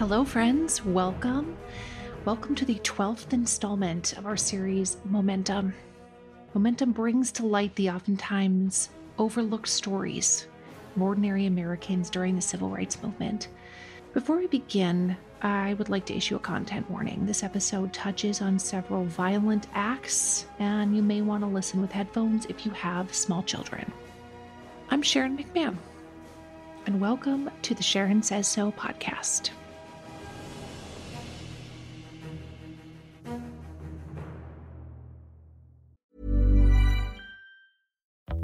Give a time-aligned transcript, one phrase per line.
[0.00, 0.82] Hello, friends.
[0.82, 1.58] Welcome.
[2.24, 5.74] Welcome to the 12th installment of our series, Momentum.
[6.54, 10.48] Momentum brings to light the oftentimes overlooked stories
[10.96, 13.48] of ordinary Americans during the civil rights movement.
[14.14, 17.26] Before we begin, I would like to issue a content warning.
[17.26, 22.46] This episode touches on several violent acts, and you may want to listen with headphones
[22.46, 23.92] if you have small children.
[24.88, 25.76] I'm Sharon McMahon,
[26.86, 29.50] and welcome to the Sharon Says So podcast.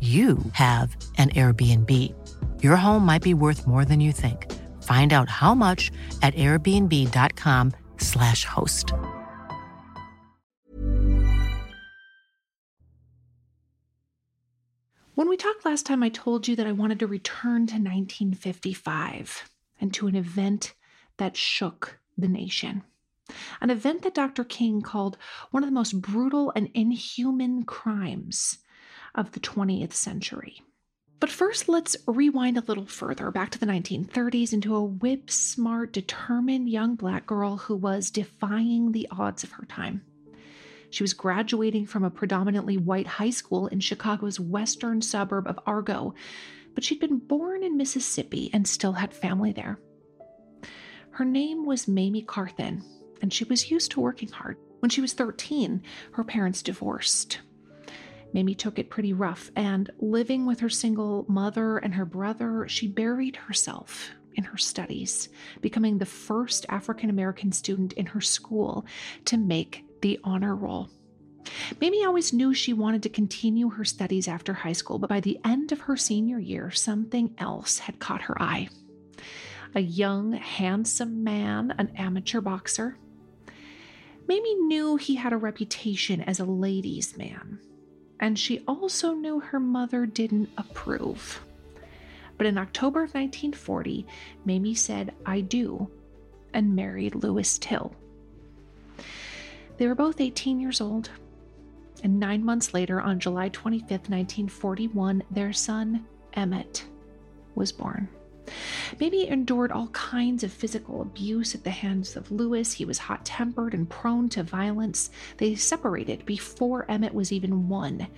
[0.00, 2.14] you have an Airbnb.
[2.62, 4.46] Your home might be worth more than you think.
[4.84, 5.90] Find out how much
[6.22, 8.92] at airbnb.com/slash host.
[15.18, 19.50] When we talked last time, I told you that I wanted to return to 1955
[19.80, 20.74] and to an event
[21.16, 22.84] that shook the nation.
[23.60, 24.44] An event that Dr.
[24.44, 25.18] King called
[25.50, 28.58] one of the most brutal and inhuman crimes
[29.18, 30.62] of the 20th century.
[31.20, 35.92] But first, let's rewind a little further back to the 1930s into a whip smart,
[35.92, 40.02] determined young black girl who was defying the odds of her time.
[40.90, 46.14] She was graduating from a predominantly white high school in Chicago's western suburb of Argo,
[46.74, 49.80] but she'd been born in Mississippi and still had family there.
[51.10, 52.84] Her name was Mamie Carthen,
[53.20, 54.56] and she was used to working hard.
[54.78, 57.40] When she was 13, her parents divorced.
[58.32, 62.86] Mamie took it pretty rough, and living with her single mother and her brother, she
[62.86, 65.28] buried herself in her studies,
[65.60, 68.86] becoming the first African American student in her school
[69.24, 70.90] to make the honor roll.
[71.80, 75.38] Mamie always knew she wanted to continue her studies after high school, but by the
[75.44, 78.68] end of her senior year, something else had caught her eye.
[79.74, 82.98] A young, handsome man, an amateur boxer.
[84.26, 87.58] Mamie knew he had a reputation as a ladies' man,
[88.20, 91.40] and she also knew her mother didn't approve.
[92.36, 94.06] But in October of 1940,
[94.44, 95.90] Mamie said, I do,
[96.54, 97.92] and married Louis Till.
[99.76, 101.10] They were both 18 years old,
[102.02, 106.84] and nine months later, on July 25, 1941, their son, Emmett,
[107.54, 108.08] was born.
[109.00, 112.72] Mamie endured all kinds of physical abuse at the hands of Louis.
[112.72, 115.10] He was hot tempered and prone to violence.
[115.36, 118.08] They separated before Emmett was even one,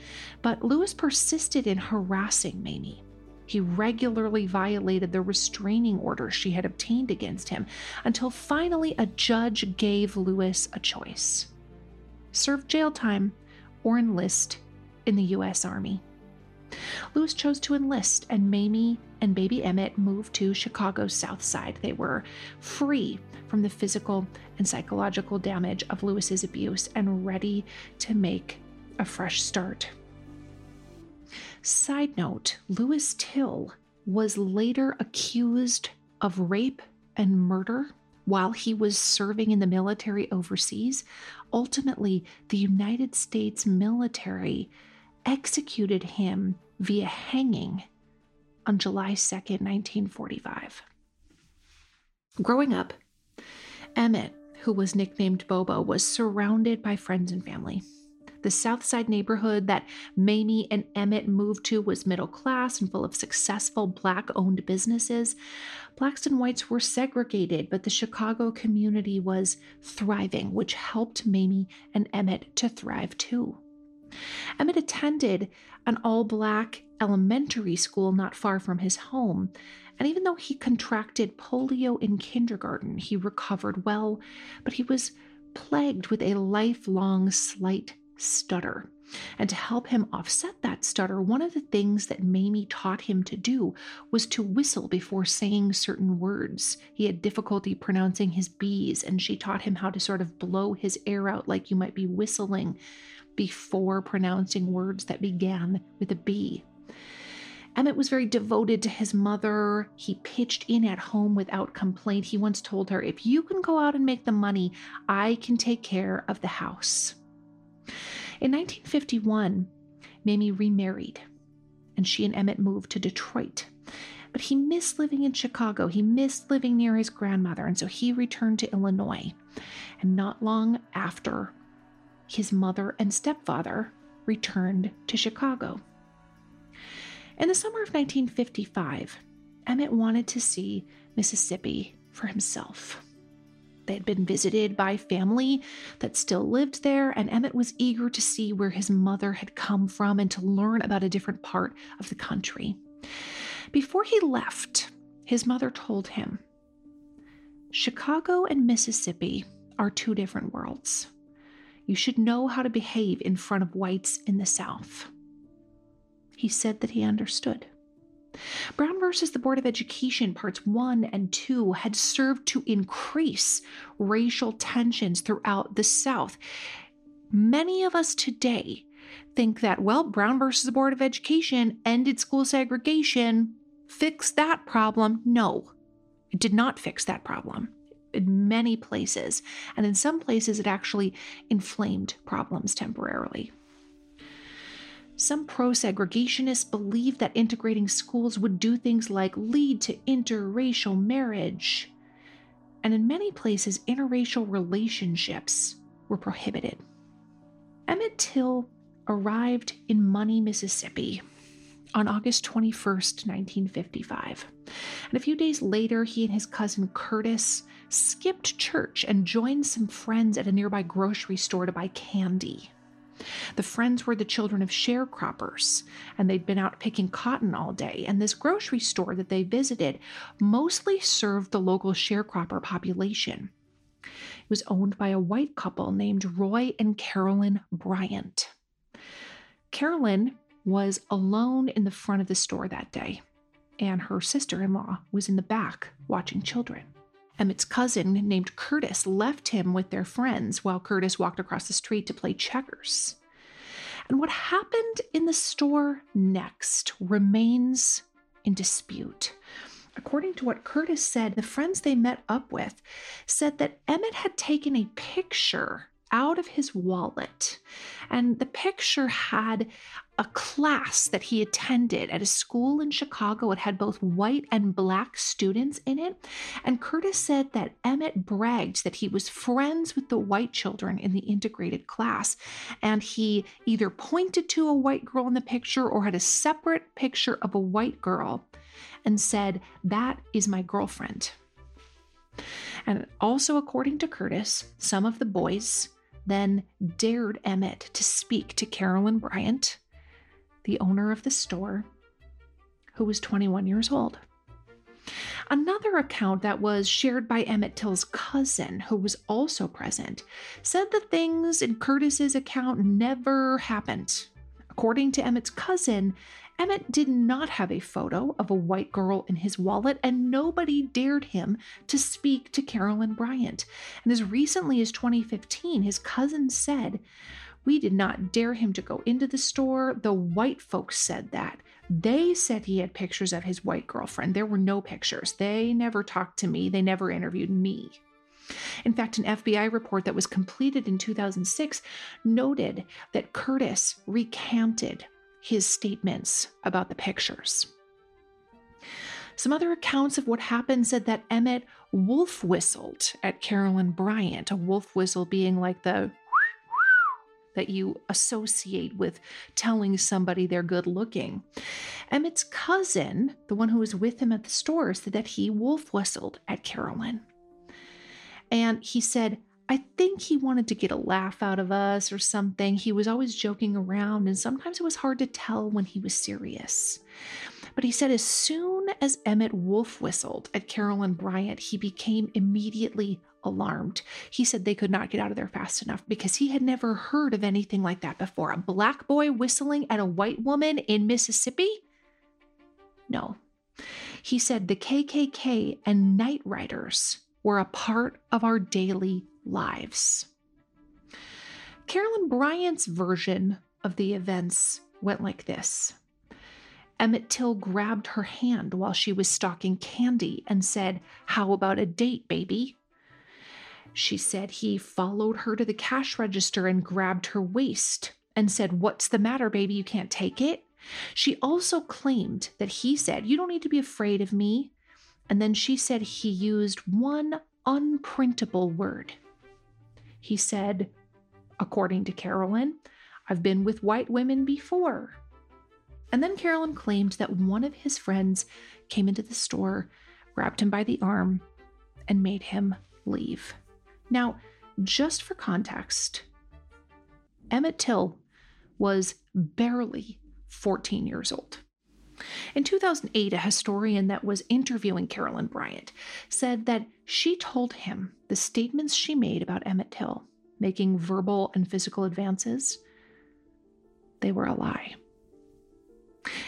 [0.42, 3.02] but Louis persisted in harassing Mamie.
[3.46, 7.66] He regularly violated the restraining order she had obtained against him
[8.04, 11.48] until finally a judge gave Louis a choice
[12.32, 13.32] serve jail time
[13.82, 14.58] or enlist
[15.06, 15.64] in the U.S.
[15.64, 16.00] Army.
[17.14, 21.78] Louis chose to enlist, and Mamie and baby Emmett moved to Chicago's South Side.
[21.82, 22.24] They were
[22.60, 23.18] free
[23.48, 24.26] from the physical
[24.58, 27.64] and psychological damage of Louis's abuse and ready
[27.98, 28.58] to make
[28.98, 29.88] a fresh start.
[31.62, 33.74] Side note Louis Till
[34.06, 35.90] was later accused
[36.20, 36.82] of rape
[37.16, 37.90] and murder
[38.24, 41.04] while he was serving in the military overseas.
[41.52, 44.70] Ultimately, the United States military
[45.26, 47.84] executed him via hanging
[48.66, 50.82] on July 2nd, 1945.
[52.42, 52.92] Growing up,
[53.96, 57.82] Emmett, who was nicknamed Bobo, was surrounded by friends and family.
[58.42, 59.86] The South Side neighborhood that
[60.16, 65.36] Mamie and Emmett moved to was middle class and full of successful black owned businesses.
[65.96, 72.08] Blacks and whites were segregated, but the Chicago community was thriving, which helped Mamie and
[72.14, 73.58] Emmett to thrive too.
[74.58, 75.48] Emmett attended
[75.86, 79.50] an all black elementary school not far from his home.
[79.98, 84.20] And even though he contracted polio in kindergarten, he recovered well,
[84.64, 85.12] but he was
[85.54, 88.90] plagued with a lifelong slight stutter.
[89.38, 93.24] And to help him offset that stutter, one of the things that Mamie taught him
[93.24, 93.74] to do
[94.10, 96.78] was to whistle before saying certain words.
[96.94, 100.74] He had difficulty pronouncing his B's, and she taught him how to sort of blow
[100.74, 102.78] his air out like you might be whistling
[103.36, 106.64] before pronouncing words that began with a B.
[107.76, 109.88] Emmett was very devoted to his mother.
[109.94, 112.26] He pitched in at home without complaint.
[112.26, 114.72] He once told her, If you can go out and make the money,
[115.08, 117.14] I can take care of the house.
[118.40, 119.68] In 1951,
[120.24, 121.20] Mamie remarried,
[121.96, 123.66] and she and Emmett moved to Detroit.
[124.32, 125.88] But he missed living in Chicago.
[125.88, 129.32] He missed living near his grandmother, and so he returned to Illinois.
[130.00, 131.52] And not long after,
[132.36, 133.92] his mother and stepfather
[134.26, 135.80] returned to Chicago.
[137.38, 139.18] In the summer of 1955,
[139.66, 140.86] Emmett wanted to see
[141.16, 143.02] Mississippi for himself.
[143.86, 145.62] They had been visited by family
[145.98, 149.88] that still lived there, and Emmett was eager to see where his mother had come
[149.88, 152.76] from and to learn about a different part of the country.
[153.72, 154.90] Before he left,
[155.24, 156.38] his mother told him
[157.72, 159.44] Chicago and Mississippi
[159.78, 161.08] are two different worlds.
[161.90, 165.08] You should know how to behave in front of whites in the South.
[166.36, 167.66] He said that he understood.
[168.76, 173.62] Brown versus the Board of Education, parts one and two, had served to increase
[173.98, 176.38] racial tensions throughout the South.
[177.32, 178.84] Many of us today
[179.34, 183.54] think that, well, Brown versus the Board of Education ended school segregation,
[183.88, 185.22] fixed that problem.
[185.24, 185.72] No,
[186.30, 187.70] it did not fix that problem
[188.12, 189.42] in many places,
[189.76, 191.14] and in some places, it actually
[191.48, 193.52] inflamed problems temporarily.
[195.16, 201.92] Some pro segregationists believed that integrating schools would do things like lead to interracial marriage.
[202.82, 205.76] And in many places, interracial relationships
[206.08, 206.78] were prohibited.
[207.86, 208.66] Emmett Till
[209.08, 211.20] arrived in Money, Mississippi
[211.94, 214.46] on August 21st, 1955.
[215.10, 219.86] And a few days later, he and his cousin Curtis skipped church and joined some
[219.86, 222.70] friends at a nearby grocery store to buy candy.
[223.56, 225.82] The friends were the children of sharecroppers,
[226.16, 228.04] and they'd been out picking cotton all day.
[228.08, 229.98] And this grocery store that they visited
[230.40, 233.50] mostly served the local sharecropper population.
[234.02, 238.50] It was owned by a white couple named Roy and Carolyn Bryant.
[239.70, 243.20] Carolyn was alone in the front of the store that day,
[243.78, 246.84] and her sister in law was in the back watching children.
[247.40, 252.06] Emmett's cousin, named Curtis, left him with their friends while Curtis walked across the street
[252.06, 253.16] to play checkers.
[254.08, 258.02] And what happened in the store next remains
[258.44, 259.34] in dispute.
[259.96, 262.82] According to what Curtis said, the friends they met up with
[263.26, 267.58] said that Emmett had taken a picture out of his wallet.
[268.10, 269.68] And the picture had
[270.20, 273.52] a class that he attended at a school in Chicago.
[273.52, 276.14] It had both white and black students in it.
[276.62, 281.14] And Curtis said that Emmett bragged that he was friends with the white children in
[281.14, 282.36] the integrated class.
[282.82, 286.94] And he either pointed to a white girl in the picture or had a separate
[286.94, 288.44] picture of a white girl
[289.06, 291.30] and said, That is my girlfriend.
[292.86, 295.88] And also, according to Curtis, some of the boys
[296.26, 296.62] then
[296.98, 299.78] dared Emmett to speak to Carolyn Bryant,
[300.64, 301.84] the owner of the store,
[302.94, 304.18] who was 21 years old.
[305.50, 310.22] Another account that was shared by Emmett Till's cousin, who was also present,
[310.62, 314.26] said the things in Curtis's account never happened.
[314.70, 316.14] According to Emmett's cousin,
[316.60, 320.82] Emmett did not have a photo of a white girl in his wallet, and nobody
[320.82, 323.64] dared him to speak to Carolyn Bryant.
[324.04, 327.00] And as recently as 2015, his cousin said,
[327.64, 329.94] We did not dare him to go into the store.
[330.00, 331.58] The white folks said that.
[331.88, 334.34] They said he had pictures of his white girlfriend.
[334.34, 335.32] There were no pictures.
[335.32, 337.90] They never talked to me, they never interviewed me.
[338.84, 341.82] In fact, an FBI report that was completed in 2006
[342.24, 345.04] noted that Curtis recanted
[345.42, 347.66] his statements about the pictures.
[349.36, 354.56] Some other accounts of what happened said that Emmett wolf whistled at Carolyn Bryant, a
[354.56, 356.10] wolf whistle being like the
[357.54, 359.20] that you associate with
[359.54, 361.42] telling somebody they're good looking.
[362.10, 365.92] Emmett's cousin, the one who was with him at the store, said that he wolf
[365.92, 367.20] whistled at Carolyn.
[368.50, 369.38] And he said,
[369.68, 372.74] I think he wanted to get a laugh out of us or something.
[372.74, 376.12] He was always joking around, and sometimes it was hard to tell when he was
[376.12, 376.98] serious.
[377.76, 383.20] But he said as soon as Emmett wolf whistled at Carolyn Bryant, he became immediately
[383.44, 384.02] alarmed.
[384.30, 386.94] He said they could not get out of there fast enough because he had never
[386.94, 388.52] heard of anything like that before.
[388.52, 391.68] A black boy whistling at a white woman in Mississippi?
[393.08, 393.36] No.
[394.22, 400.26] He said the KKK and night riders were a part of our daily lives.
[401.86, 405.94] Carolyn Bryant's version of the events went like this
[407.00, 411.86] Emmett Till grabbed her hand while she was stocking candy and said, How about a
[411.86, 412.76] date, baby?
[413.92, 418.80] She said he followed her to the cash register and grabbed her waist and said,
[418.80, 419.74] What's the matter, baby?
[419.74, 420.64] You can't take it?
[421.14, 424.72] She also claimed that he said, You don't need to be afraid of me.
[425.28, 429.12] And then she said he used one unprintable word.
[430.20, 430.90] He said,
[431.58, 432.76] according to Carolyn,
[433.28, 435.14] I've been with white women before.
[436.12, 438.46] And then Carolyn claimed that one of his friends
[438.88, 439.88] came into the store,
[440.34, 441.40] grabbed him by the arm,
[442.08, 442.74] and made him
[443.06, 443.54] leave.
[444.10, 444.36] Now,
[444.82, 446.22] just for context,
[447.50, 448.18] Emmett Till
[448.78, 451.58] was barely 14 years old.
[452.54, 455.92] In 2008, a historian that was interviewing Carolyn Bryant
[456.28, 460.24] said that she told him the statements she made about Emmett Till
[460.58, 462.78] making verbal and physical advances,
[464.20, 464.94] they were a lie.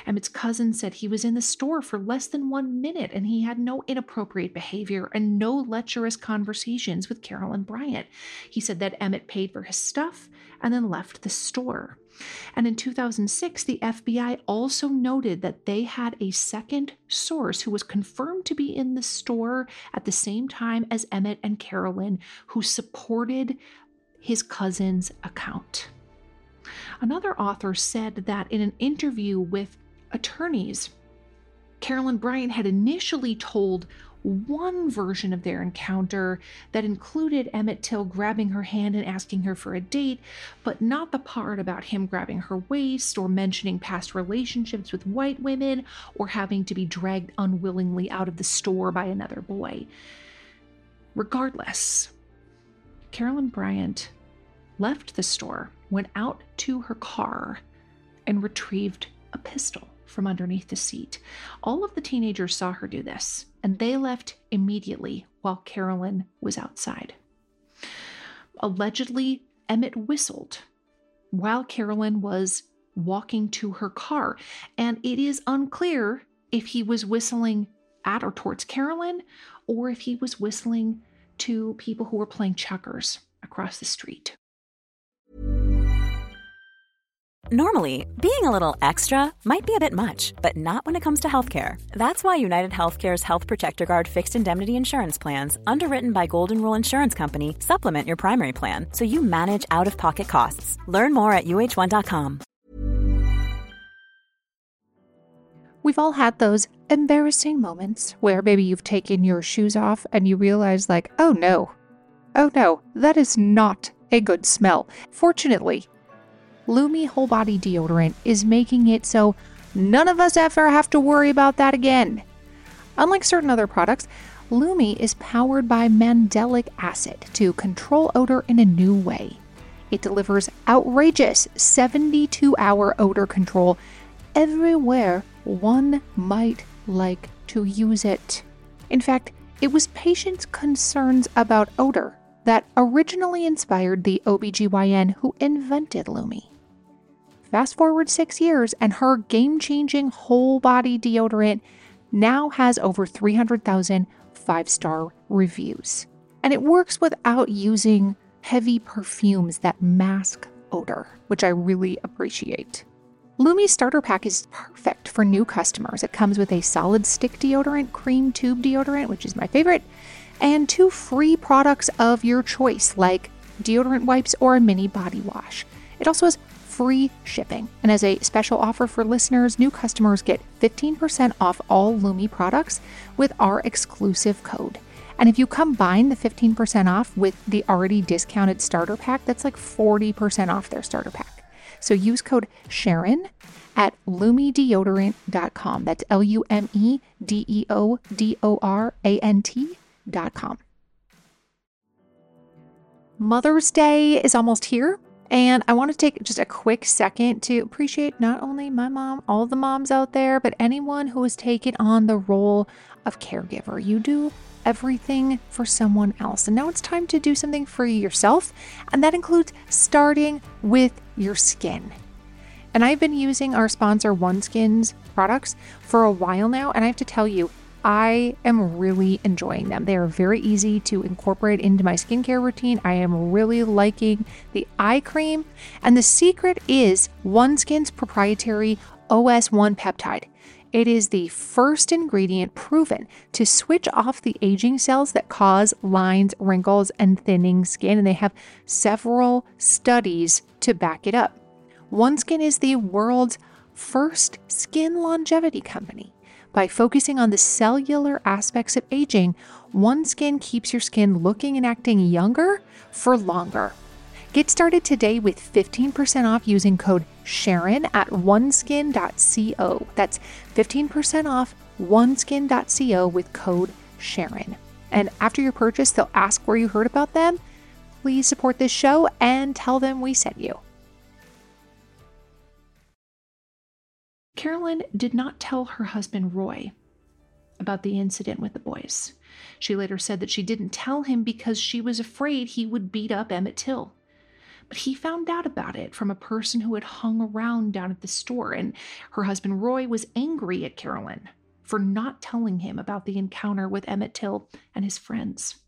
[0.07, 3.43] Emmett's cousin said he was in the store for less than one minute and he
[3.43, 8.07] had no inappropriate behavior and no lecherous conversations with Carolyn Bryant.
[8.51, 10.29] He said that Emmett paid for his stuff
[10.61, 11.99] and then left the store.
[12.55, 17.83] And in 2006, the FBI also noted that they had a second source who was
[17.83, 22.63] confirmed to be in the store at the same time as Emmett and Carolyn, who
[22.63, 23.57] supported
[24.21, 25.89] his cousin's account.
[27.01, 29.77] Another author said that in an interview with
[30.11, 30.91] attorneys,
[31.81, 33.87] Carolyn Bryant had initially told
[34.23, 36.39] one version of their encounter
[36.71, 40.21] that included Emmett Till grabbing her hand and asking her for a date,
[40.63, 45.41] but not the part about him grabbing her waist or mentioning past relationships with white
[45.41, 49.87] women or having to be dragged unwillingly out of the store by another boy.
[51.15, 52.11] Regardless,
[53.11, 54.11] Carolyn Bryant
[54.79, 57.59] left the store, went out to her car,
[58.27, 61.21] and retrieved a pistol from underneath the seat.
[61.63, 66.57] All of the teenagers saw her do this, and they left immediately while Carolyn was
[66.57, 67.15] outside.
[68.61, 70.59] Allegedly, Emmett whistled
[71.31, 72.63] while Carolyn was
[72.95, 74.37] walking to her car,
[74.79, 77.67] and it is unclear if he was whistling
[78.05, 79.23] at or towards Carolyn
[79.67, 81.03] or if he was whistling
[81.39, 84.37] to people who were playing checkers across the street.
[87.51, 91.21] Normally, being a little extra might be a bit much, but not when it comes
[91.21, 91.75] to healthcare.
[91.93, 96.75] That's why United Healthcare's Health Protector Guard fixed indemnity insurance plans, underwritten by Golden Rule
[96.75, 100.79] Insurance Company, supplement your primary plan so you manage out of pocket costs.
[100.87, 102.41] Learn more at uh1.com.
[105.83, 110.37] We've all had those embarrassing moments where maybe you've taken your shoes off and you
[110.37, 111.73] realize, like, oh no,
[112.37, 114.89] oh no, that is not a good smell.
[115.11, 115.87] Fortunately,
[116.67, 119.35] Lume Whole Body Deodorant is making it so
[119.75, 122.23] none of us ever have to worry about that again.
[122.97, 124.07] Unlike certain other products,
[124.51, 129.39] Lume is powered by mandelic acid to control odor in a new way.
[129.91, 133.77] It delivers outrageous 72 hour odor control
[134.35, 138.43] everywhere one might like to use it.
[138.89, 146.09] In fact, it was patients' concerns about odor that originally inspired the OBGYN who invented
[146.09, 146.52] Lume.
[147.53, 151.61] Fast forward six years, and her game changing whole body deodorant
[152.11, 156.07] now has over 300,000 five star reviews.
[156.43, 162.85] And it works without using heavy perfumes that mask odor, which I really appreciate.
[163.37, 166.03] Lume's starter pack is perfect for new customers.
[166.03, 169.83] It comes with a solid stick deodorant, cream tube deodorant, which is my favorite,
[170.41, 173.31] and two free products of your choice, like
[173.63, 175.67] deodorant wipes or a mini body wash.
[176.01, 176.39] It also has
[176.73, 177.69] free shipping.
[177.83, 182.81] And as a special offer for listeners, new customers get 15% off all Lume products
[183.17, 184.79] with our exclusive code.
[185.19, 189.57] And if you combine the 15% off with the already discounted starter pack, that's like
[189.57, 191.45] 40% off their starter pack.
[191.79, 193.29] So use code Sharon
[193.77, 195.85] at lumedeodorant.com.
[195.85, 200.59] That's L U M E D E O D O R A N T.com.
[203.19, 204.99] Mother's Day is almost here.
[205.33, 209.23] And I want to take just a quick second to appreciate not only my mom,
[209.27, 212.69] all the moms out there, but anyone who has taken on the role
[213.07, 213.83] of caregiver.
[213.83, 214.31] You do
[214.67, 216.47] everything for someone else.
[216.47, 218.53] And now it's time to do something for yourself.
[218.93, 221.93] And that includes starting with your skin.
[222.75, 226.73] And I've been using our sponsor OneSkin's products for a while now.
[226.73, 227.51] And I have to tell you,
[227.85, 229.85] I am really enjoying them.
[229.85, 232.81] They are very easy to incorporate into my skincare routine.
[232.85, 235.45] I am really liking the eye cream.
[235.83, 238.79] And the secret is OneSkin's proprietary
[239.11, 240.25] OS1 peptide.
[240.73, 246.35] It is the first ingredient proven to switch off the aging cells that cause lines,
[246.39, 247.99] wrinkles, and thinning skin.
[247.99, 248.33] And they have
[248.65, 251.37] several studies to back it up.
[251.93, 253.39] OneSkin is the world's
[253.75, 256.15] first skin longevity company.
[256.53, 259.35] By focusing on the cellular aspects of aging,
[259.75, 263.73] OneSkin keeps your skin looking and acting younger for longer.
[264.35, 269.87] Get started today with 15% off using code Sharon at oneskin.co.
[269.95, 270.21] That's
[270.55, 274.57] 15% off oneskin.co with code Sharon.
[274.91, 277.39] And after your purchase, they'll ask where you heard about them.
[278.03, 280.59] Please support this show and tell them we sent you.
[284.43, 286.73] Carolyn did not tell her husband Roy
[287.61, 289.13] about the incident with the boys.
[289.61, 293.13] She later said that she didn't tell him because she was afraid he would beat
[293.13, 293.93] up Emmett Till.
[294.67, 298.01] But he found out about it from a person who had hung around down at
[298.01, 298.73] the store, and
[299.13, 301.29] her husband Roy was angry at Carolyn
[301.63, 305.62] for not telling him about the encounter with Emmett Till and his friends.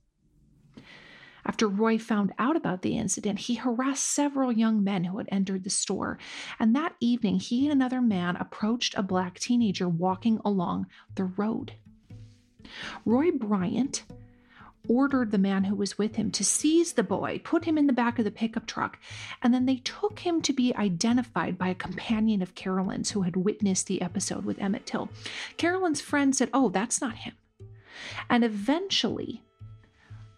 [1.47, 5.65] After Roy found out about the incident, he harassed several young men who had entered
[5.65, 6.19] the store.
[6.59, 11.75] And that evening, he and another man approached a black teenager walking along the road.
[13.05, 14.05] Roy Bryant
[14.89, 17.93] ordered the man who was with him to seize the boy, put him in the
[17.93, 18.99] back of the pickup truck,
[19.43, 23.37] and then they took him to be identified by a companion of Carolyn's who had
[23.37, 25.09] witnessed the episode with Emmett Till.
[25.57, 27.35] Carolyn's friend said, Oh, that's not him.
[28.29, 29.43] And eventually,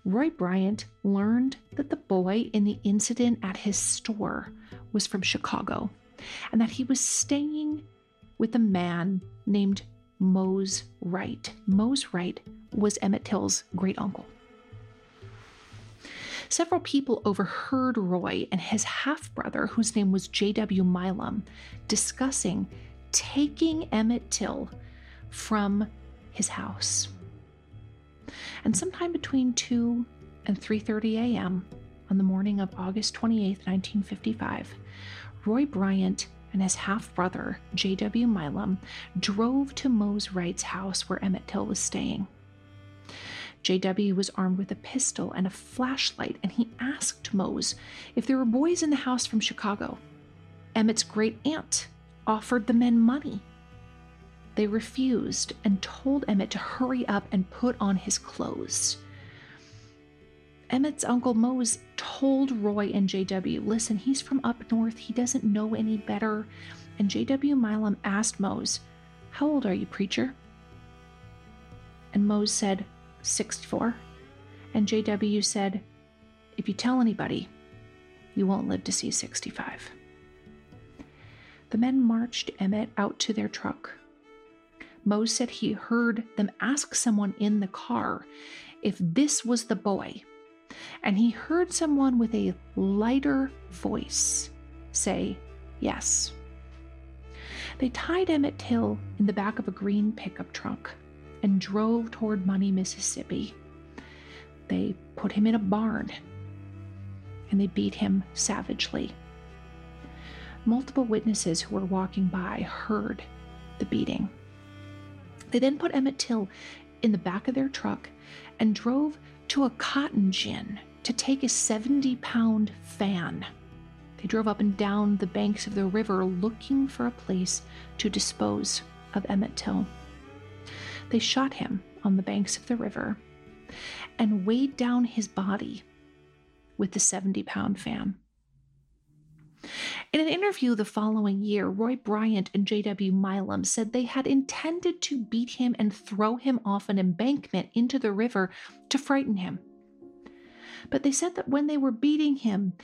[0.06, 4.52] Roy Bryant learned that the boy in the incident at his store
[4.92, 5.90] was from Chicago
[6.52, 7.82] and that he was staying
[8.38, 9.82] with a man named
[10.20, 11.52] Mose Wright.
[11.66, 12.38] Mose Wright
[12.72, 14.24] was Emmett Till's great uncle.
[16.48, 20.84] Several people overheard Roy and his half brother, whose name was J.W.
[20.84, 21.42] Milam,
[21.88, 22.68] discussing
[23.10, 24.70] taking Emmett Till
[25.30, 25.88] from
[26.30, 27.08] his house.
[28.64, 30.04] And sometime between 2
[30.46, 31.66] and 3:30 a.m.
[32.10, 34.74] on the morning of August 28, 1955,
[35.44, 38.26] Roy Bryant and his half-brother, J.W.
[38.26, 38.78] Milam,
[39.18, 42.26] drove to Mose Wright's house where Emmett Till was staying.
[43.62, 47.74] JW was armed with a pistol and a flashlight, and he asked Mose
[48.14, 49.98] if there were boys in the house from Chicago.
[50.76, 51.88] Emmett's great aunt
[52.26, 53.40] offered the men money
[54.56, 58.96] they refused and told Emmett to hurry up and put on his clothes.
[60.70, 64.96] Emmett's uncle Mose told Roy and JW, listen, he's from up north.
[64.98, 66.46] He doesn't know any better.
[66.98, 68.80] And JW Milam asked Mose,
[69.30, 70.34] How old are you, preacher?
[72.14, 72.84] And Mose said,
[73.22, 73.94] 64.
[74.74, 75.82] And JW said,
[76.56, 77.48] If you tell anybody,
[78.34, 79.90] you won't live to see 65.
[81.70, 83.92] The men marched Emmett out to their truck.
[85.06, 88.26] Mose said he heard them ask someone in the car
[88.82, 90.20] if this was the boy.
[91.04, 94.50] And he heard someone with a lighter voice
[94.90, 95.38] say,
[95.78, 96.32] Yes.
[97.78, 100.90] They tied Emmett Till in the back of a green pickup truck
[101.42, 103.54] and drove toward Money, Mississippi.
[104.66, 106.10] They put him in a barn
[107.50, 109.12] and they beat him savagely.
[110.64, 113.22] Multiple witnesses who were walking by heard
[113.78, 114.28] the beating.
[115.56, 116.50] They then put Emmett Till
[117.00, 118.10] in the back of their truck
[118.60, 123.42] and drove to a cotton gin to take a 70 pound fan.
[124.18, 127.62] They drove up and down the banks of the river looking for a place
[127.96, 128.82] to dispose
[129.14, 129.86] of Emmett Till.
[131.08, 133.16] They shot him on the banks of the river
[134.18, 135.84] and weighed down his body
[136.76, 138.14] with the 70 pound fan.
[140.12, 143.12] In an interview the following year, Roy Bryant and J.W.
[143.12, 147.98] Milam said they had intended to beat him and throw him off an embankment into
[147.98, 148.50] the river
[148.88, 149.58] to frighten him.
[150.90, 152.74] But they said that when they were beating him,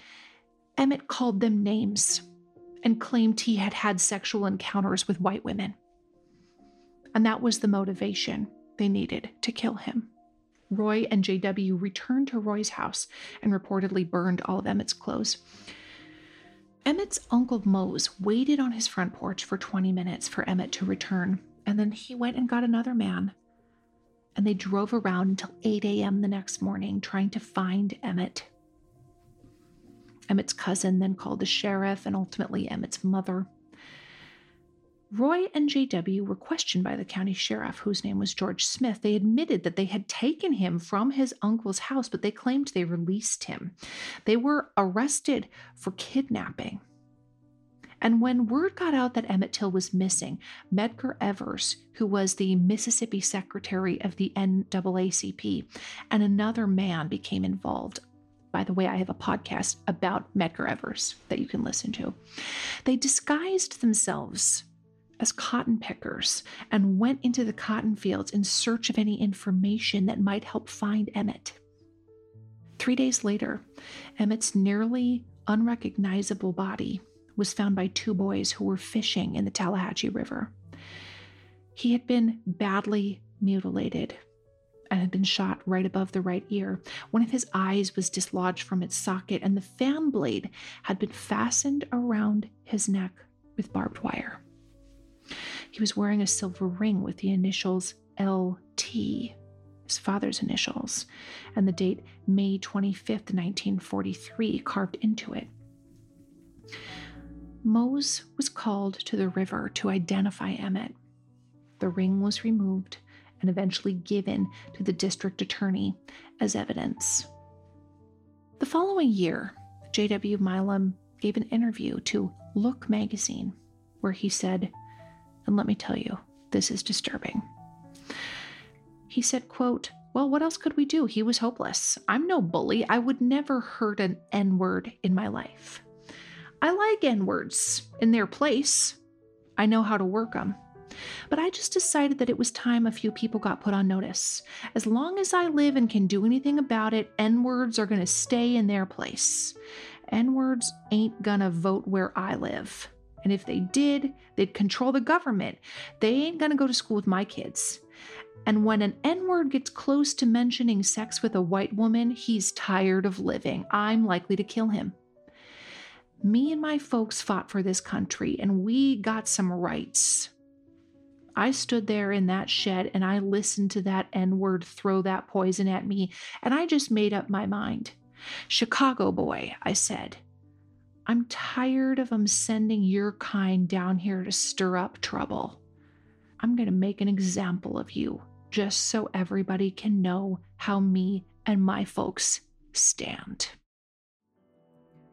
[0.77, 2.23] Emmett called them names
[2.83, 5.75] and claimed he had had sexual encounters with white women.
[7.15, 10.09] And that was the motivation they needed to kill him.
[10.71, 13.07] Roy and JW returned to Roy's house
[13.43, 15.39] and reportedly burned all of Emmett's clothes.
[16.85, 21.41] Emmett's uncle Mose waited on his front porch for 20 minutes for Emmett to return,
[21.65, 23.33] and then he went and got another man.
[24.35, 26.23] And they drove around until 8 a.m.
[26.23, 28.47] the next morning trying to find Emmett.
[30.29, 33.47] Emmett's cousin then called the sheriff and ultimately Emmett's mother.
[35.15, 39.03] Roy and JW were questioned by the county sheriff, whose name was George Smith.
[39.03, 42.85] They admitted that they had taken him from his uncle's house, but they claimed they
[42.85, 43.73] released him.
[44.25, 46.81] They were arrested for kidnapping.
[48.01, 50.39] And when word got out that Emmett Till was missing,
[50.75, 55.67] Medgar Evers, who was the Mississippi secretary of the NAACP,
[56.11, 58.01] and another man became involved.
[58.51, 62.15] By the way, I have a podcast about Medgar Evers that you can listen to.
[62.85, 64.65] They disguised themselves
[65.23, 70.21] as cotton pickers and went into the cotton fields in search of any information that
[70.21, 71.53] might help find Emmett.
[72.81, 73.63] Three days later,
[74.19, 77.01] Emmett's nearly unrecognizable body
[77.37, 80.51] was found by two boys who were fishing in the Tallahatchie River.
[81.75, 84.19] He had been badly mutilated
[84.91, 86.83] and had been shot right above the right ear.
[87.13, 90.51] One of his eyes was dislodged from its socket, and the fan blade
[90.83, 93.13] had been fastened around his neck
[93.57, 94.43] with barbed wire.
[95.71, 98.83] He was wearing a silver ring with the initials LT,
[99.85, 101.07] his father's initials,
[101.57, 105.49] and the date May 25th, 1943, carved into it.
[107.65, 110.95] Mose was called to the river to identify Emmett.
[111.79, 112.99] The ring was removed
[113.41, 115.97] and eventually given to the district attorney
[116.41, 117.27] as evidence.
[118.59, 119.55] The following year,
[119.93, 120.39] J.W.
[120.39, 123.53] Milam gave an interview to Look magazine
[124.01, 124.71] where he said,
[125.47, 126.19] and let me tell you,
[126.51, 127.43] this is disturbing.
[129.09, 131.07] He said, quote, well, what else could we do?
[131.07, 131.99] He was hopeless.
[132.09, 132.87] I'm no bully.
[132.89, 135.83] I would never hurt an N word in my life.
[136.61, 138.97] I like N words in their place.
[139.57, 140.55] I know how to work them.
[141.31, 144.43] But I just decided that it was time a few people got put on notice.
[144.75, 148.01] As long as I live and can do anything about it, N words are going
[148.01, 149.55] to stay in their place.
[150.11, 152.89] N words ain't gonna vote where I live.
[153.25, 155.59] And if they did, they'd control the government.
[156.01, 157.81] They ain't gonna go to school with my kids.
[158.47, 162.53] And when an N word gets close to mentioning sex with a white woman, he's
[162.53, 163.65] tired of living.
[163.71, 164.95] I'm likely to kill him.
[166.23, 170.31] Me and my folks fought for this country, and we got some rights.
[171.35, 175.29] I stood there in that shed and I listened to that N word throw that
[175.29, 176.11] poison at me,
[176.43, 177.93] and I just made up my mind.
[178.49, 180.19] Chicago boy, I said.
[181.07, 185.59] I'm tired of them sending your kind down here to stir up trouble.
[186.41, 191.25] I'm going to make an example of you just so everybody can know how me
[191.45, 193.49] and my folks stand.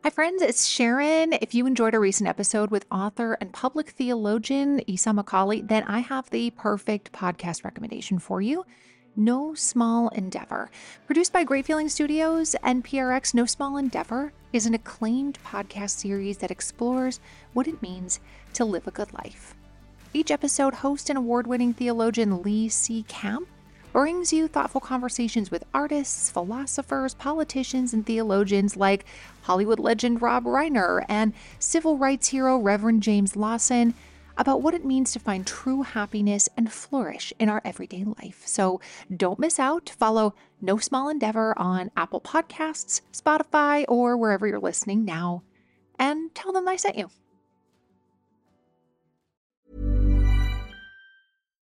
[0.04, 1.34] Hi, friends, it's Sharon.
[1.34, 6.00] If you enjoyed a recent episode with author and public theologian Esau McCaulley, then I
[6.00, 8.64] have the perfect podcast recommendation for you.
[9.20, 10.72] No Small Endeavor.
[11.06, 16.38] Produced by Great Feeling Studios and PRX, No Small Endeavor is an acclaimed podcast series
[16.38, 17.20] that explores
[17.52, 18.22] what it means
[18.54, 19.56] to live a good life.
[20.14, 23.04] Each episode, host and award winning theologian Lee C.
[23.10, 23.46] Camp
[23.92, 29.06] brings you thoughtful conversations with artists, philosophers, politicians, and theologians like
[29.42, 33.96] Hollywood legend Rob Reiner and civil rights hero Reverend James Lawson
[34.40, 38.42] about what it means to find true happiness and flourish in our everyday life.
[38.46, 38.80] So
[39.16, 39.90] don't miss out.
[40.00, 45.44] Follow No Small Endeavor on Apple Podcasts, Spotify, or wherever you're listening now,
[46.00, 47.12] and tell them I sent you.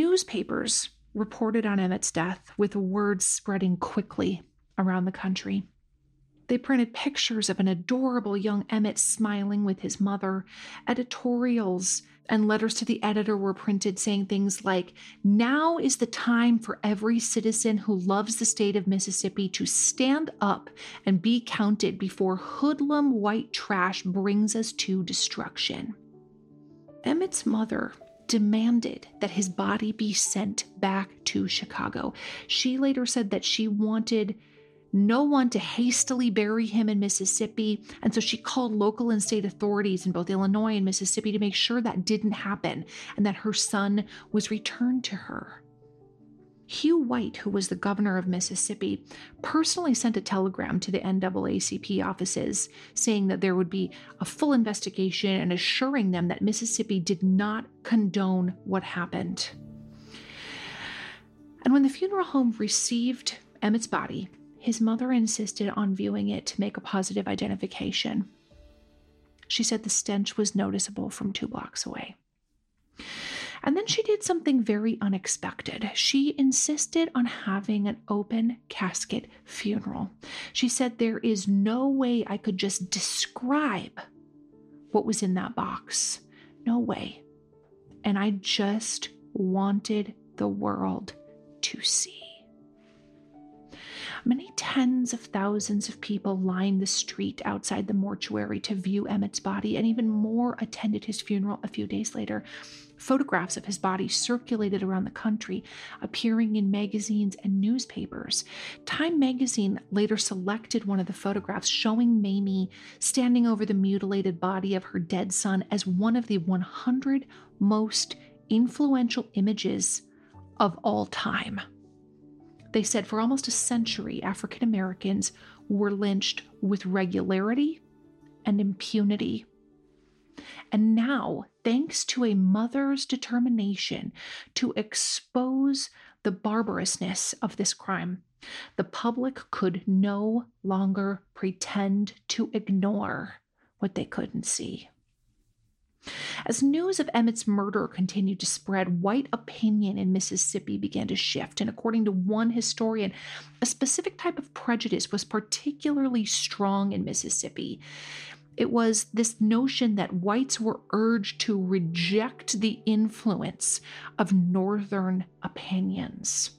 [0.00, 4.40] newspapers reported on emmett's death with words spreading quickly
[4.78, 5.62] around the country
[6.50, 10.44] they printed pictures of an adorable young Emmett smiling with his mother.
[10.88, 16.58] Editorials and letters to the editor were printed saying things like, Now is the time
[16.58, 20.70] for every citizen who loves the state of Mississippi to stand up
[21.06, 25.94] and be counted before hoodlum white trash brings us to destruction.
[27.04, 27.92] Emmett's mother
[28.30, 32.14] demanded that his body be sent back to Chicago.
[32.46, 34.36] She later said that she wanted
[34.92, 37.82] no one to hastily bury him in Mississippi.
[38.02, 41.56] And so she called local and state authorities in both Illinois and Mississippi to make
[41.56, 42.84] sure that didn't happen
[43.16, 45.64] and that her son was returned to her.
[46.70, 49.02] Hugh White, who was the governor of Mississippi,
[49.42, 54.52] personally sent a telegram to the NAACP offices saying that there would be a full
[54.52, 59.50] investigation and assuring them that Mississippi did not condone what happened.
[61.64, 64.28] And when the funeral home received Emmett's body,
[64.60, 68.28] his mother insisted on viewing it to make a positive identification.
[69.48, 72.14] She said the stench was noticeable from two blocks away.
[73.62, 75.90] And then she did something very unexpected.
[75.94, 80.10] She insisted on having an open casket funeral.
[80.52, 84.00] She said, There is no way I could just describe
[84.92, 86.20] what was in that box.
[86.64, 87.22] No way.
[88.04, 91.12] And I just wanted the world
[91.62, 92.29] to see.
[94.24, 99.40] Many tens of thousands of people lined the street outside the mortuary to view Emmett's
[99.40, 102.44] body, and even more attended his funeral a few days later.
[102.96, 105.64] Photographs of his body circulated around the country,
[106.02, 108.44] appearing in magazines and newspapers.
[108.84, 114.74] Time magazine later selected one of the photographs showing Mamie standing over the mutilated body
[114.74, 117.26] of her dead son as one of the 100
[117.58, 118.16] most
[118.50, 120.02] influential images
[120.58, 121.58] of all time.
[122.72, 125.32] They said for almost a century, African Americans
[125.68, 127.80] were lynched with regularity
[128.44, 129.46] and impunity.
[130.72, 134.12] And now, thanks to a mother's determination
[134.54, 135.90] to expose
[136.22, 138.22] the barbarousness of this crime,
[138.76, 143.40] the public could no longer pretend to ignore
[143.78, 144.88] what they couldn't see.
[146.46, 151.60] As news of Emmett's murder continued to spread, white opinion in Mississippi began to shift.
[151.60, 153.12] And according to one historian,
[153.60, 157.80] a specific type of prejudice was particularly strong in Mississippi.
[158.56, 163.80] It was this notion that whites were urged to reject the influence
[164.18, 166.50] of Northern opinions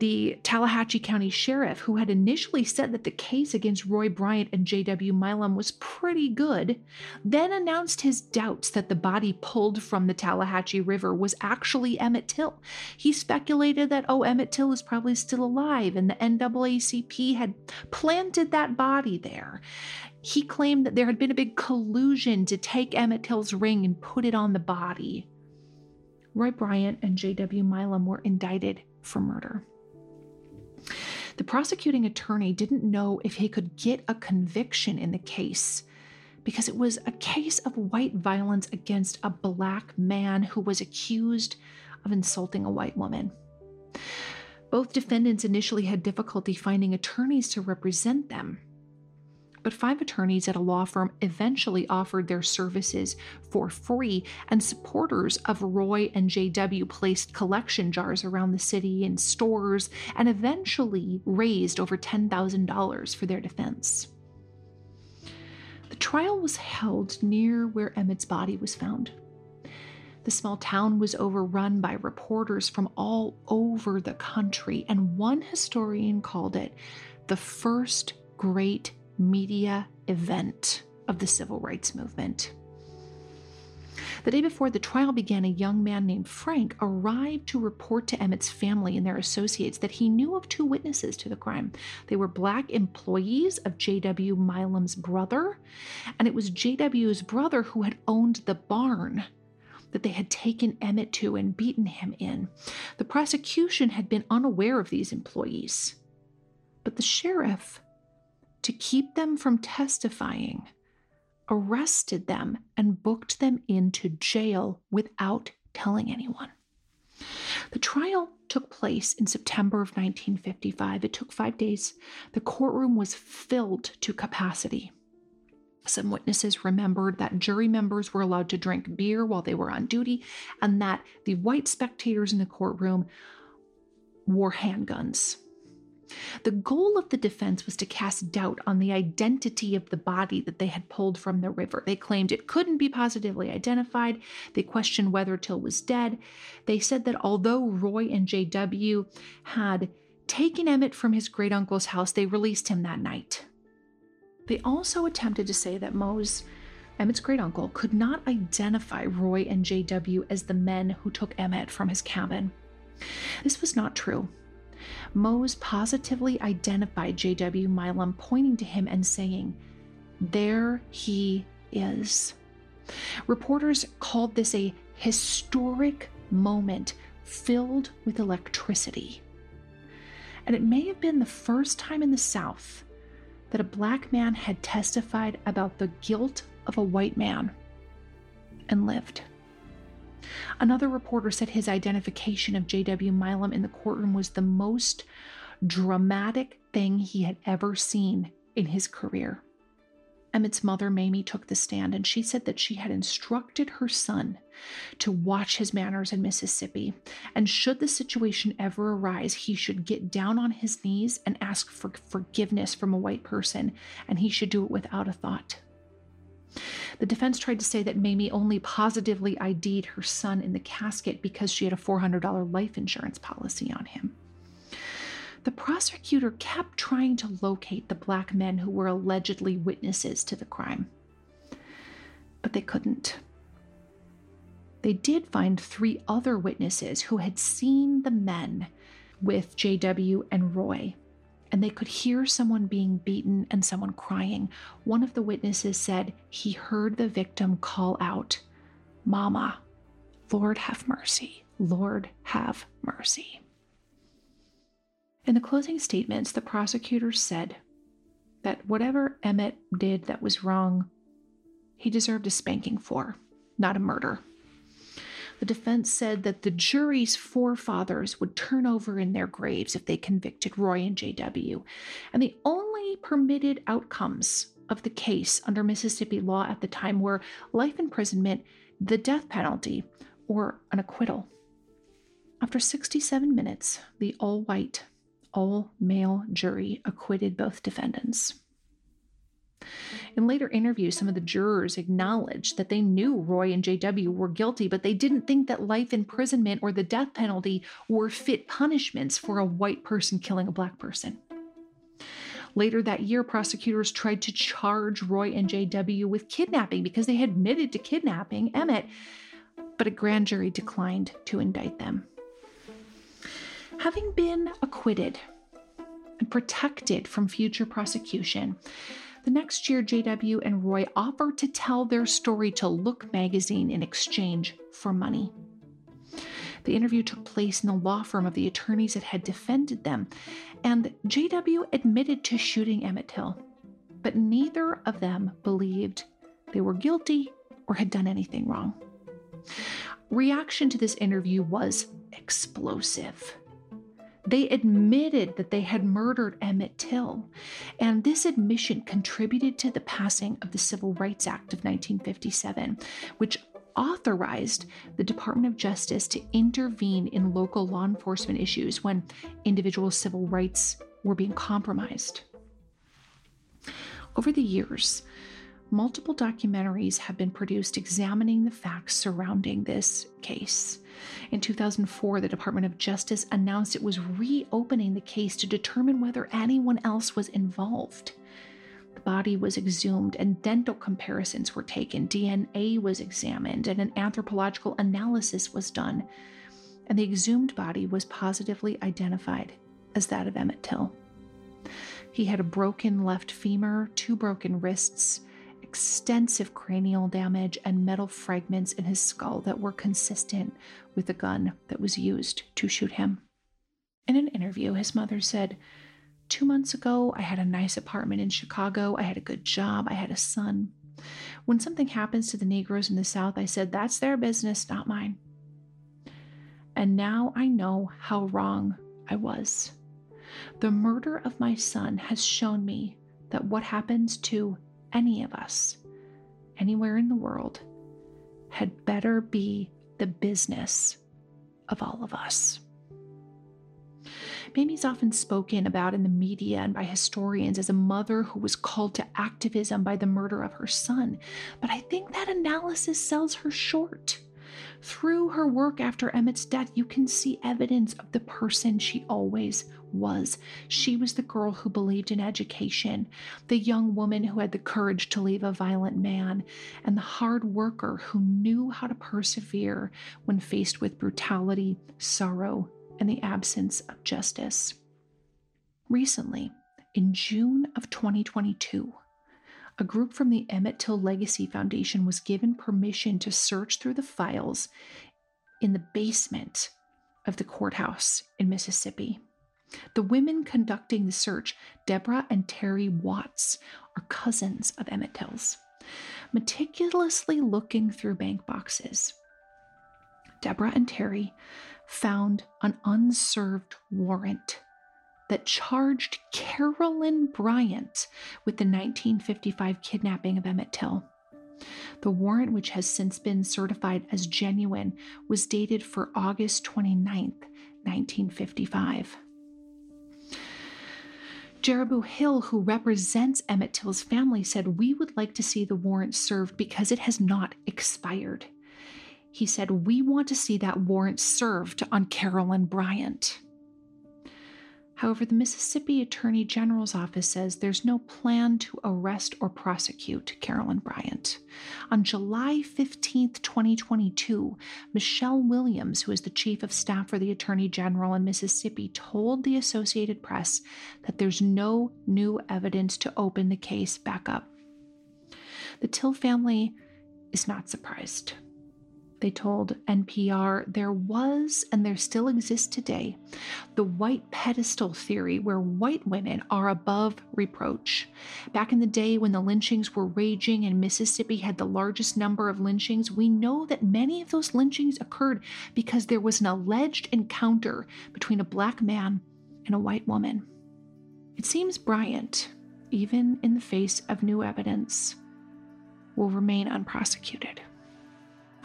[0.00, 4.66] the Tallahatchie County Sheriff, who had initially said that the case against Roy Bryant and
[4.66, 5.12] J.W.
[5.12, 6.80] Milam was pretty good,
[7.22, 12.28] then announced his doubts that the body pulled from the Tallahatchie River was actually Emmett
[12.28, 12.58] Till.
[12.96, 17.54] He speculated that, oh, Emmett Till is probably still alive and the NAACP had
[17.90, 19.60] planted that body there.
[20.22, 24.00] He claimed that there had been a big collusion to take Emmett Till's ring and
[24.00, 25.28] put it on the body.
[26.34, 27.62] Roy Bryant and J.W.
[27.64, 29.66] Milam were indicted for murder.
[31.36, 35.84] The prosecuting attorney didn't know if he could get a conviction in the case
[36.44, 41.56] because it was a case of white violence against a black man who was accused
[42.04, 43.30] of insulting a white woman.
[44.70, 48.60] Both defendants initially had difficulty finding attorneys to represent them
[49.62, 53.16] but five attorneys at a law firm eventually offered their services
[53.50, 59.16] for free, and supporters of Roy and JW placed collection jars around the city in
[59.16, 64.08] stores and eventually raised over $10,000 for their defense.
[65.88, 69.10] The trial was held near where Emmett's body was found.
[70.24, 76.20] The small town was overrun by reporters from all over the country, and one historian
[76.20, 76.74] called it
[77.26, 82.52] the first great media event of the civil rights movement.
[84.24, 88.22] The day before the trial began, a young man named Frank arrived to report to
[88.22, 91.72] Emmett's family and their associates that he knew of two witnesses to the crime.
[92.06, 94.36] They were black employees of J.W.
[94.36, 95.58] Milam's brother,
[96.18, 99.24] and it was J.W.'s brother who had owned the barn
[99.92, 102.48] that they had taken Emmett to and beaten him in.
[102.98, 105.96] The prosecution had been unaware of these employees,
[106.84, 107.80] but the sheriff
[108.62, 110.68] to keep them from testifying,
[111.48, 116.50] arrested them and booked them into jail without telling anyone.
[117.72, 121.04] The trial took place in September of 1955.
[121.04, 121.94] It took five days.
[122.32, 124.92] The courtroom was filled to capacity.
[125.86, 129.86] Some witnesses remembered that jury members were allowed to drink beer while they were on
[129.86, 130.24] duty,
[130.60, 133.06] and that the white spectators in the courtroom
[134.26, 135.36] wore handguns.
[136.42, 140.40] The goal of the defense was to cast doubt on the identity of the body
[140.42, 141.82] that they had pulled from the river.
[141.86, 144.20] They claimed it couldn't be positively identified.
[144.54, 146.18] They questioned whether Till was dead.
[146.66, 149.06] They said that although Roy and J.W.
[149.44, 149.88] had
[150.26, 153.44] taken Emmett from his great uncle's house, they released him that night.
[154.46, 156.44] They also attempted to say that Mose,
[156.98, 160.26] Emmett's great uncle, could not identify Roy and J.W.
[160.28, 162.50] as the men who took Emmett from his cabin.
[163.42, 164.28] This was not true.
[165.14, 167.68] Mose positively identified J.W.
[167.68, 169.54] Milam, pointing to him and saying,
[170.20, 172.34] There he is.
[173.26, 179.22] Reporters called this a historic moment filled with electricity.
[180.46, 182.84] And it may have been the first time in the South
[183.50, 187.50] that a black man had testified about the guilt of a white man
[188.68, 189.22] and lived.
[190.58, 193.12] Another reporter said his identification of J.W.
[193.12, 195.04] Milam in the courtroom was the most
[195.66, 199.42] dramatic thing he had ever seen in his career.
[200.32, 204.38] Emmett's mother, Mamie, took the stand and she said that she had instructed her son
[204.98, 206.94] to watch his manners in Mississippi.
[207.34, 211.70] And should the situation ever arise, he should get down on his knees and ask
[211.70, 213.72] for forgiveness from a white person,
[214.06, 215.56] and he should do it without a thought.
[216.98, 221.22] The defense tried to say that Mamie only positively ID'd her son in the casket
[221.22, 224.14] because she had a $400 life insurance policy on him.
[225.44, 230.44] The prosecutor kept trying to locate the black men who were allegedly witnesses to the
[230.44, 230.90] crime,
[232.42, 233.16] but they couldn't.
[234.82, 238.66] They did find three other witnesses who had seen the men
[239.22, 240.94] with JW and Roy
[241.52, 244.48] and they could hear someone being beaten and someone crying.
[244.84, 248.40] One of the witnesses said he heard the victim call out,
[249.04, 249.58] Mama,
[250.30, 253.40] Lord have mercy, Lord have mercy.
[255.24, 257.56] In the closing statements, the prosecutors said
[258.42, 260.88] that whatever Emmett did that was wrong,
[261.76, 263.16] he deserved a spanking for,
[263.58, 264.20] not a murder.
[265.40, 269.96] The defense said that the jury's forefathers would turn over in their graves if they
[269.96, 271.62] convicted Roy and JW.
[272.12, 277.22] And the only permitted outcomes of the case under Mississippi law at the time were
[277.54, 278.44] life imprisonment,
[278.82, 279.82] the death penalty,
[280.28, 281.26] or an acquittal.
[282.42, 284.84] After 67 minutes, the all white,
[285.32, 288.34] all male jury acquitted both defendants.
[290.16, 294.28] In later interviews, some of the jurors acknowledged that they knew Roy and JW were
[294.28, 299.18] guilty, but they didn't think that life imprisonment or the death penalty were fit punishments
[299.18, 301.18] for a white person killing a black person.
[302.54, 307.30] Later that year, prosecutors tried to charge Roy and JW with kidnapping because they had
[307.30, 308.86] admitted to kidnapping Emmett,
[309.78, 312.06] but a grand jury declined to indict them.
[313.78, 315.18] Having been acquitted
[316.18, 318.56] and protected from future prosecution,
[319.24, 323.82] the next year, JW and Roy offered to tell their story to Look magazine in
[323.82, 325.32] exchange for money.
[326.64, 330.08] The interview took place in the law firm of the attorneys that had defended them,
[330.62, 333.38] and JW admitted to shooting Emmett Till,
[334.02, 336.04] but neither of them believed
[336.52, 337.32] they were guilty
[337.66, 338.74] or had done anything wrong.
[340.10, 343.36] Reaction to this interview was explosive.
[344.26, 347.28] They admitted that they had murdered Emmett Till,
[347.78, 352.78] and this admission contributed to the passing of the Civil Rights Act of 1957,
[353.18, 353.38] which
[353.76, 359.02] authorized the Department of Justice to intervene in local law enforcement issues when
[359.44, 362.22] individual civil rights were being compromised.
[364.16, 365.02] Over the years,
[365.70, 370.80] multiple documentaries have been produced examining the facts surrounding this case.
[371.30, 376.28] In 2004, the Department of Justice announced it was reopening the case to determine whether
[376.32, 378.12] anyone else was involved.
[378.94, 384.74] The body was exhumed and dental comparisons were taken, DNA was examined, and an anthropological
[384.78, 386.06] analysis was done.
[386.86, 389.52] And the exhumed body was positively identified
[389.94, 390.92] as that of Emmett Till.
[392.12, 395.20] He had a broken left femur, two broken wrists,
[395.70, 400.52] extensive cranial damage and metal fragments in his skull that were consistent
[400.96, 403.20] with the gun that was used to shoot him.
[404.08, 405.56] In an interview, his mother said,
[406.28, 408.96] two months ago, I had a nice apartment in Chicago.
[408.98, 409.86] I had a good job.
[409.88, 410.72] I had a son.
[411.44, 414.88] When something happens to the Negroes in the South, I said, That's their business, not
[414.88, 415.18] mine.
[416.74, 418.74] And now I know how wrong
[419.08, 419.70] I was.
[420.58, 422.96] The murder of my son has shown me
[423.30, 424.58] that what happens to
[424.92, 425.78] any of us,
[426.58, 427.60] anywhere in the world,
[428.48, 430.96] had better be the business
[431.68, 432.60] of all of us.
[434.56, 438.56] Mamie's often spoken about in the media and by historians as a mother who was
[438.56, 441.20] called to activism by the murder of her son,
[441.60, 444.18] but I think that analysis sells her short.
[444.82, 449.66] Through her work after Emmett's death, you can see evidence of the person she always
[449.92, 450.38] was.
[450.68, 453.06] She was the girl who believed in education,
[453.48, 456.44] the young woman who had the courage to leave a violent man,
[456.84, 459.90] and the hard worker who knew how to persevere
[460.24, 462.68] when faced with brutality, sorrow,
[462.98, 464.74] and the absence of justice.
[465.88, 466.52] Recently,
[466.94, 468.92] in June of 2022,
[469.78, 474.02] a group from the Emmett Till Legacy Foundation was given permission to search through the
[474.02, 474.68] files
[475.60, 476.70] in the basement
[477.26, 479.20] of the courthouse in Mississippi.
[479.94, 481.56] The women conducting the search,
[481.86, 483.58] Deborah and Terry Watts,
[483.96, 485.58] are cousins of Emmett Till's.
[486.32, 489.14] Meticulously looking through bank boxes,
[490.40, 491.34] Deborah and Terry
[491.86, 494.60] found an unserved warrant
[495.28, 498.08] that charged Carolyn Bryant
[498.44, 501.04] with the 1955 kidnapping of Emmett Till.
[502.02, 504.94] The warrant, which has since been certified as genuine,
[505.28, 507.04] was dated for August 29,
[507.84, 509.16] 1955.
[511.62, 516.14] Jaribu Hill, who represents Emmett Till's family, said, We would like to see the warrant
[516.14, 518.46] served because it has not expired.
[519.30, 523.40] He said, We want to see that warrant served on Carolyn Bryant.
[525.00, 530.76] However, the Mississippi Attorney General's office says there's no plan to arrest or prosecute Carolyn
[530.76, 531.38] Bryant.
[531.90, 534.58] On July 15, 2022,
[534.92, 539.42] Michelle Williams, who is the chief of staff for the Attorney General in Mississippi, told
[539.42, 540.60] the Associated Press
[541.06, 544.50] that there's no new evidence to open the case back up.
[545.80, 546.74] The Till family
[547.32, 548.34] is not surprised.
[549.20, 553.18] They told NPR there was, and there still exists today,
[553.74, 558.08] the white pedestal theory where white women are above reproach.
[558.54, 562.48] Back in the day when the lynchings were raging and Mississippi had the largest number
[562.48, 565.44] of lynchings, we know that many of those lynchings occurred
[565.74, 569.20] because there was an alleged encounter between a black man
[569.66, 570.46] and a white woman.
[571.36, 572.48] It seems Bryant,
[572.90, 575.16] even in the face of new evidence,
[576.16, 577.60] will remain unprosecuted.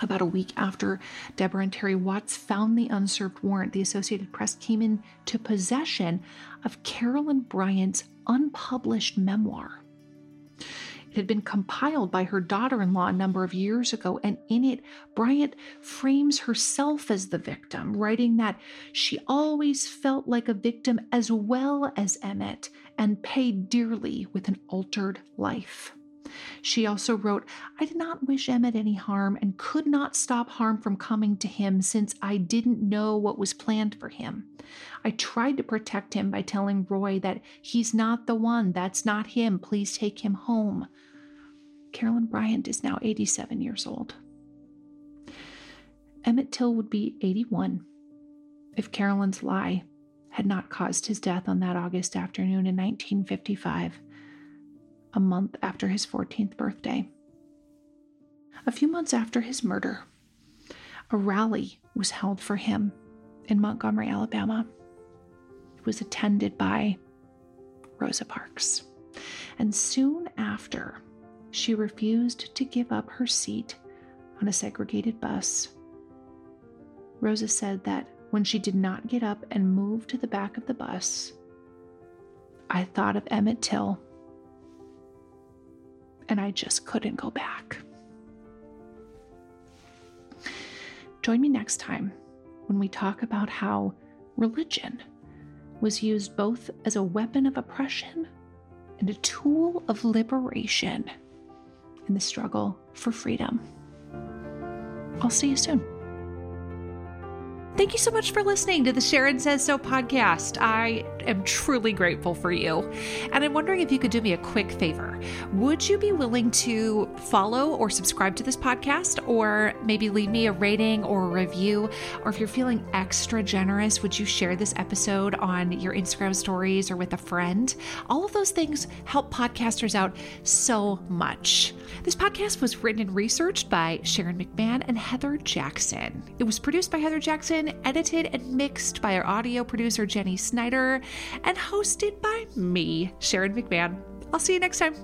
[0.02, 1.00] About a week after
[1.36, 6.22] Deborah and Terry Watts found the unserved warrant, the Associated Press came into possession
[6.66, 9.82] of Carolyn Bryant's unpublished memoir.
[10.60, 14.38] It had been compiled by her daughter in law a number of years ago, and
[14.50, 14.82] in it,
[15.16, 18.60] Bryant frames herself as the victim, writing that
[18.92, 24.60] she always felt like a victim as well as Emmett and paid dearly with an
[24.68, 25.94] altered life.
[26.62, 27.46] She also wrote,
[27.80, 31.48] I did not wish Emmett any harm and could not stop harm from coming to
[31.48, 34.46] him since I didn't know what was planned for him.
[35.04, 39.28] I tried to protect him by telling Roy that he's not the one, that's not
[39.28, 40.88] him, please take him home.
[41.92, 44.16] Carolyn Bryant is now 87 years old.
[46.26, 47.86] Emmett Till would be 81
[48.76, 49.84] if Carolyn's lie
[50.30, 54.00] had not caused his death on that August afternoon in 1955
[55.16, 57.08] a month after his 14th birthday.
[58.68, 60.04] A few months after his murder,
[61.10, 62.92] a rally was held for him
[63.46, 64.68] in Montgomery, Alabama.
[65.78, 66.98] It was attended by
[67.98, 68.84] Rosa Parks.
[69.58, 71.02] And soon after,
[71.52, 73.76] she refused to give up her seat
[74.42, 75.70] on a segregated bus.
[77.22, 80.66] Rosa said that when she did not get up and move to the back of
[80.66, 81.32] the bus,
[82.70, 84.02] I thought of Emmett Till
[86.30, 87.78] and I just couldn't go back.
[91.22, 92.12] Join me next time
[92.68, 93.94] when we talk about how
[94.38, 95.02] religion
[95.82, 98.28] was used both as a weapon of oppression
[99.00, 101.10] and a tool of liberation
[102.08, 103.60] in the struggle for freedom.
[105.22, 105.95] I'll see you soon.
[107.78, 110.58] Thank you so much for listening to the Sharon Says So podcast.
[110.62, 112.90] I am truly grateful for you.
[113.34, 115.20] And I'm wondering if you could do me a quick favor.
[115.52, 120.46] Would you be willing to follow or subscribe to this podcast, or maybe leave me
[120.46, 121.90] a rating or a review?
[122.24, 126.90] Or if you're feeling extra generous, would you share this episode on your Instagram stories
[126.90, 127.76] or with a friend?
[128.10, 131.74] All of those things help podcasters out so much.
[132.04, 136.24] This podcast was written and researched by Sharon McMahon and Heather Jackson.
[136.40, 141.02] It was produced by Heather Jackson edited and mixed by our audio producer, Jenny Snyder,
[141.44, 144.02] and hosted by me, Sharon McMahon.
[144.34, 144.96] I'll see you next time.